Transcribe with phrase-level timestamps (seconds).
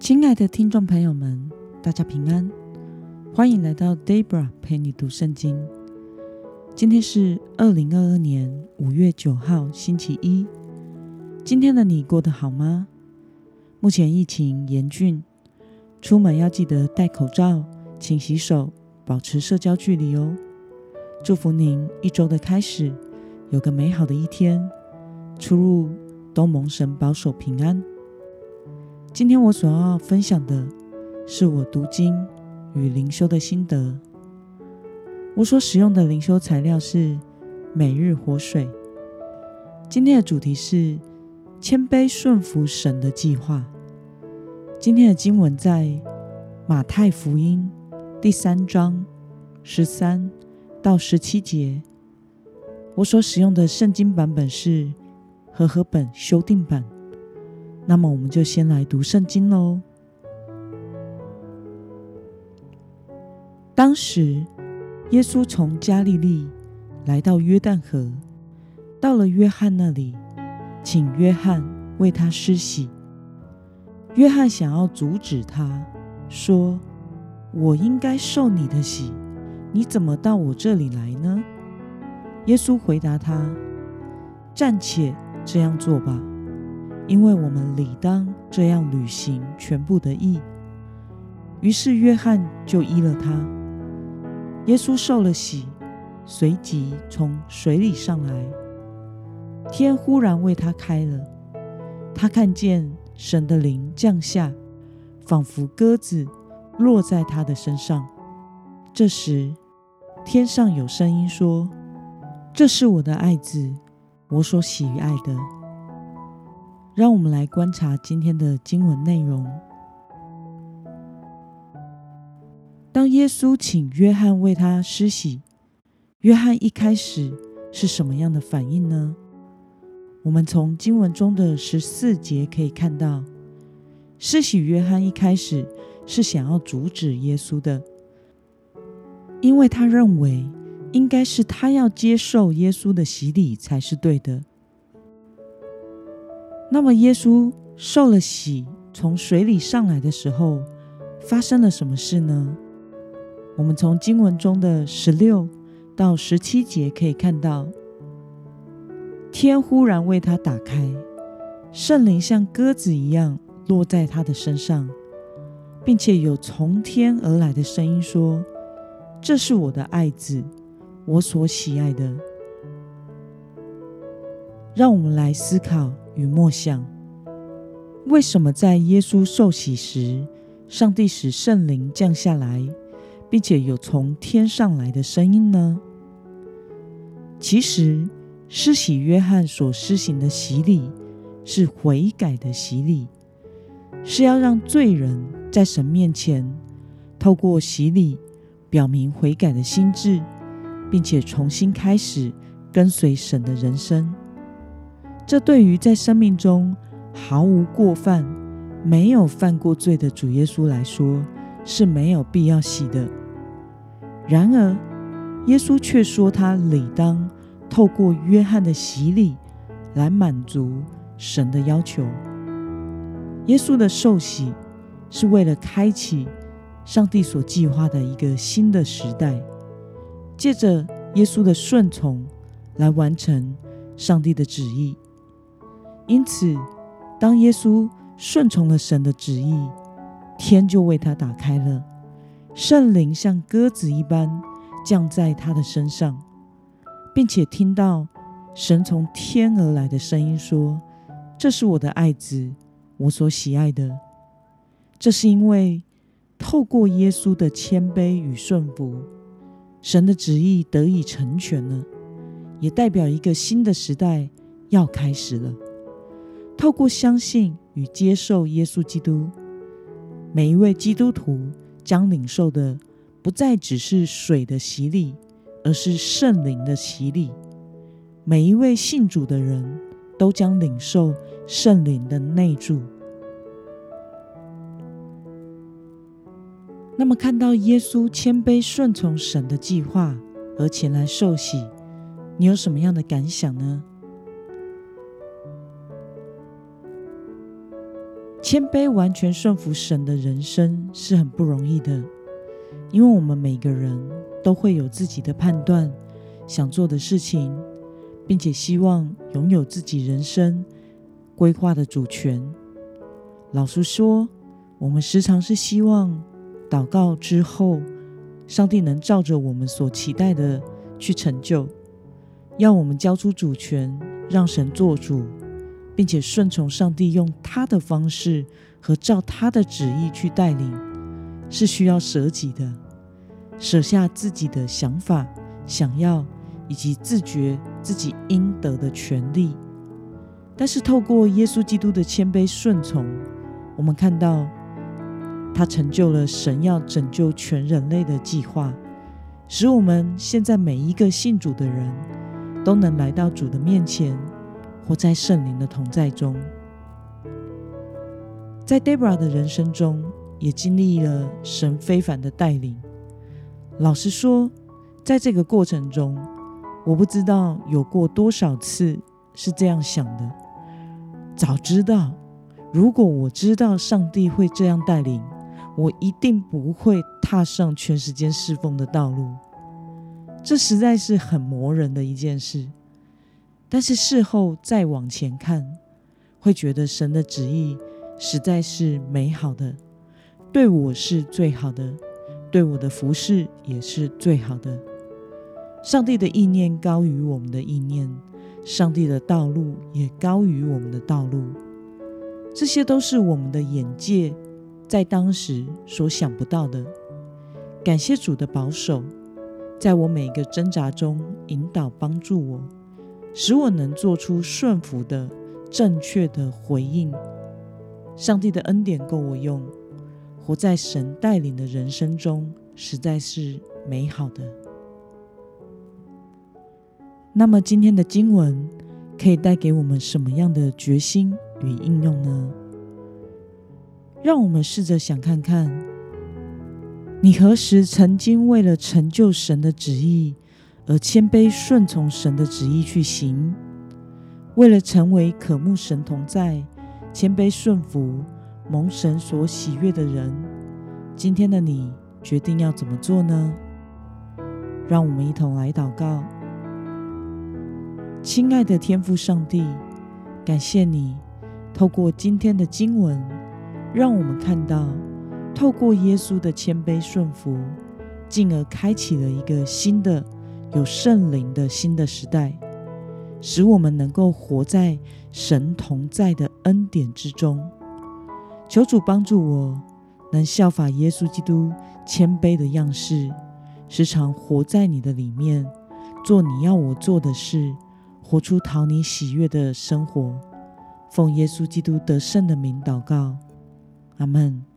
[0.00, 1.50] 亲爱的听众朋友们，
[1.82, 2.50] 大家平安，
[3.34, 5.62] 欢迎来到 Debra 陪你读圣经。
[6.74, 10.46] 今天是二零二二年五月九号，星期一。
[11.44, 12.88] 今天的你过得好吗？
[13.78, 15.22] 目前疫情严峻，
[16.00, 17.62] 出门要记得戴口罩、
[17.98, 18.72] 勤洗手、
[19.04, 20.34] 保持社交距离哦。
[21.22, 22.90] 祝福您一周的开始
[23.50, 24.66] 有个美好的一天，
[25.38, 25.90] 出入
[26.32, 27.84] 都蒙神保守平安。
[29.12, 30.64] 今天我所要分享的
[31.26, 32.14] 是我读经
[32.74, 33.98] 与灵修的心得。
[35.34, 37.18] 我所使用的灵修材料是
[37.74, 38.68] 每日活水。
[39.88, 40.96] 今天的主题是
[41.60, 43.64] 谦卑顺服神的计划。
[44.78, 46.00] 今天的经文在
[46.68, 47.68] 马太福音
[48.22, 49.04] 第三章
[49.64, 50.30] 十三
[50.80, 51.82] 到十七节。
[52.94, 54.88] 我所使用的圣经版本是
[55.52, 56.99] 和合本修订版。
[57.90, 59.80] 那么，我们就先来读圣经喽。
[63.74, 64.46] 当时，
[65.10, 66.48] 耶稣从加利利
[67.06, 68.08] 来到约旦河，
[69.00, 70.14] 到了约翰那里，
[70.84, 71.64] 请约翰
[71.98, 72.88] 为他施洗。
[74.14, 75.84] 约翰想要阻止他，
[76.28, 76.78] 说
[77.52, 79.12] ：“我应该受你的洗，
[79.72, 81.42] 你怎么到我这里来呢？”
[82.46, 83.44] 耶稣回答他
[84.54, 85.12] ：“暂且
[85.44, 86.16] 这样做吧。”
[87.10, 90.40] 因为我们理当这样履行全部的义。
[91.60, 93.32] 于是约翰就依了他。
[94.66, 95.66] 耶稣受了洗，
[96.24, 98.46] 随即从水里上来。
[99.72, 101.18] 天忽然为他开了，
[102.14, 104.52] 他看见神的灵降下，
[105.26, 106.24] 仿佛鸽子
[106.78, 108.06] 落在他的身上。
[108.94, 109.52] 这时，
[110.24, 111.68] 天上有声音说
[112.54, 113.74] ：“这是我的爱子，
[114.28, 115.36] 我所喜爱的。”
[116.94, 119.46] 让我们来观察今天的经文内容。
[122.92, 125.40] 当耶稣请约翰为他施洗，
[126.20, 127.32] 约翰一开始
[127.70, 129.14] 是什么样的反应呢？
[130.22, 133.24] 我们从经文中的十四节可以看到，
[134.18, 135.66] 施洗约翰一开始
[136.04, 137.80] 是想要阻止耶稣的，
[139.40, 140.44] 因为他认为
[140.92, 144.42] 应该是他要接受耶稣的洗礼才是对的。
[146.72, 150.62] 那么，耶稣受了洗，从水里上来的时候，
[151.18, 152.56] 发生了什么事呢？
[153.56, 155.48] 我们从经文中的十六
[155.96, 157.66] 到十七节可以看到，
[159.32, 160.88] 天忽然为他打开，
[161.72, 163.36] 圣灵像鸽子一样
[163.66, 164.88] 落在他的身上，
[165.84, 168.44] 并且有从天而来的声音说
[169.20, 170.42] ：“这是我的爱子，
[171.04, 172.10] 我所喜爱的。”
[174.74, 175.90] 让我们来思考。
[176.14, 176.84] 与默想，
[178.06, 180.26] 为什么在耶稣受洗时，
[180.68, 182.62] 上帝使圣灵降下来，
[183.28, 185.80] 并且有从天上来的声音呢？
[187.38, 188.08] 其实，
[188.48, 190.90] 施洗约翰所施行的洗礼
[191.44, 193.06] 是悔改的洗礼，
[194.04, 196.44] 是要让罪人在神面前
[197.18, 198.18] 透过洗礼
[198.68, 200.20] 表明悔改的心智，
[200.90, 202.32] 并且重新开始
[202.72, 204.12] 跟随神的人生。
[205.30, 206.76] 这对于在生命中
[207.14, 208.26] 毫无过犯、
[208.82, 211.24] 没有犯过罪的主耶稣来说
[211.64, 213.08] 是没有必要洗的。
[214.26, 214.76] 然而，
[215.46, 217.30] 耶稣却说他理当
[217.68, 219.36] 透过约翰的洗礼
[219.94, 220.72] 来满足
[221.16, 222.02] 神的要求。
[223.46, 224.52] 耶稣的受洗
[225.10, 226.26] 是为了开启
[226.84, 229.40] 上帝所计划的一个新的时代，
[230.36, 232.26] 借着耶稣的顺从
[232.78, 233.54] 来完成
[233.96, 234.96] 上帝的旨意。
[236.10, 236.56] 因此，
[237.20, 239.54] 当耶稣顺从了神的旨意，
[240.36, 241.80] 天就为他打开了，
[242.52, 244.28] 圣灵像鸽子一般
[244.84, 246.20] 降在他的身上，
[247.14, 248.08] 并且听到
[248.56, 250.80] 神从天而来的声音说
[251.38, 252.52] ：“这是我的爱子，
[252.96, 253.96] 我所喜爱的。”
[254.98, 255.80] 这是因为
[256.36, 258.96] 透过耶稣的谦卑与顺服，
[259.80, 261.84] 神的旨意得以成全了，
[262.58, 264.28] 也代表一个新的时代
[264.70, 265.54] 要开始了。
[266.60, 269.30] 透过相信与接受耶稣基督，
[270.30, 271.40] 每一位基督徒
[271.82, 272.78] 将领受的
[273.22, 275.14] 不再只是水的洗礼，
[275.64, 277.30] 而是圣灵的洗礼。
[278.24, 279.80] 每一位信主的人
[280.18, 281.14] 都将领受
[281.46, 282.82] 圣灵的内住。
[286.98, 290.14] 那么，看到耶稣谦卑顺从神的计划
[290.58, 291.66] 而前来受洗，
[292.36, 293.82] 你有什么样的感想呢？
[298.42, 302.02] 谦卑、完全顺服神的人生是很不容易的，
[302.90, 303.98] 因为我们每个人
[304.42, 305.92] 都会有自己的判断、
[306.46, 307.54] 想做的事情，
[308.26, 310.64] 并且希望拥有自己人生
[311.36, 312.42] 规划的主权。
[313.52, 314.26] 老实说，
[314.78, 316.22] 我们时常是希望
[316.70, 317.78] 祷告之后，
[318.46, 320.60] 上帝能照着我们所期待的
[320.98, 321.68] 去成就，
[322.56, 323.96] 要我们交出主权，
[324.30, 325.24] 让神做主。
[326.00, 328.42] 并且顺从上帝用他的方式
[328.80, 330.72] 和照他的旨意去带领，
[331.50, 332.72] 是需要舍己的，
[333.58, 335.26] 舍下自己的想法、
[335.66, 336.24] 想要
[336.68, 339.54] 以及自觉自己应得的权利。
[340.56, 343.04] 但是透过耶稣基督的谦卑顺从，
[343.76, 344.48] 我们看到
[345.54, 348.72] 他成就了神要拯救全人类的计划，
[349.48, 351.92] 使我们现在每一个信主的人
[352.64, 354.18] 都能来到主的面前。
[354.90, 356.34] 活在圣灵的同在中，
[358.66, 360.04] 在 Debra 的人生中，
[360.40, 362.76] 也经历了神非凡的带领。
[363.78, 364.50] 老实说，
[365.04, 366.18] 在这个过程中，
[366.84, 368.98] 我不知道有过多少次
[369.32, 370.28] 是这样想的：
[371.36, 372.10] 早知道，
[372.72, 375.22] 如果我知道上帝会这样带领，
[375.76, 379.28] 我一定不会踏上全时间侍奉的道路。
[380.42, 382.66] 这实在是很磨人的一件事。
[383.70, 385.64] 但是事后再往前看，
[386.40, 387.78] 会觉得神的旨意
[388.18, 389.74] 实在是美好的，
[390.52, 391.94] 对我是最好的，
[392.50, 394.76] 对我的服饰也是最好的。
[395.84, 398.12] 上帝的意念高于我们的意念，
[398.64, 401.44] 上帝的道路也高于我们的道路。
[402.52, 404.34] 这些都是我们的眼界
[404.88, 406.84] 在当时所想不到的。
[407.84, 409.02] 感谢主的保守，
[409.78, 412.60] 在我每个挣扎中引导帮助我。
[413.32, 415.28] 使我能做出顺服的、
[415.70, 417.12] 正确的回应。
[418.16, 419.62] 上帝的恩典够我用，
[420.38, 424.42] 活在神带领的人生中，实在是美好的。
[427.32, 428.68] 那么，今天的经文
[429.16, 431.32] 可以带给我们什么样的决心
[431.62, 432.50] 与应用呢？
[434.22, 435.70] 让我们试着想看看，
[437.22, 440.34] 你何时曾经为了成就神的旨意？
[440.86, 443.54] 而谦卑顺从神的旨意去行，
[444.56, 446.64] 为了成为可慕神同在、
[447.12, 448.24] 谦卑顺服、
[448.68, 450.32] 蒙神所喜悦的人，
[451.14, 451.92] 今天的你
[452.22, 453.52] 决定要怎么做呢？
[454.88, 456.24] 让我们一同来祷告。
[458.22, 459.64] 亲爱的天父上帝，
[460.44, 461.16] 感谢你
[461.72, 463.22] 透过今天的经文，
[463.94, 464.88] 让我们看到
[465.54, 467.56] 透过耶稣的谦卑顺服，
[468.28, 470.24] 进而开启了一个新的。
[470.72, 472.56] 有圣灵的新的时代，
[473.40, 474.98] 使我们能够活在
[475.32, 477.60] 神同在的恩典之中。
[478.68, 479.82] 求主帮助我，
[480.32, 481.72] 能效法耶稣基督
[482.06, 483.28] 谦卑的样式，
[483.88, 485.66] 时常活在你的里面，
[486.24, 487.74] 做你要我做的事，
[488.22, 490.38] 活出讨你喜悦的生活。
[491.10, 493.36] 奉耶稣基督得胜的名祷告，
[494.18, 494.69] 阿门。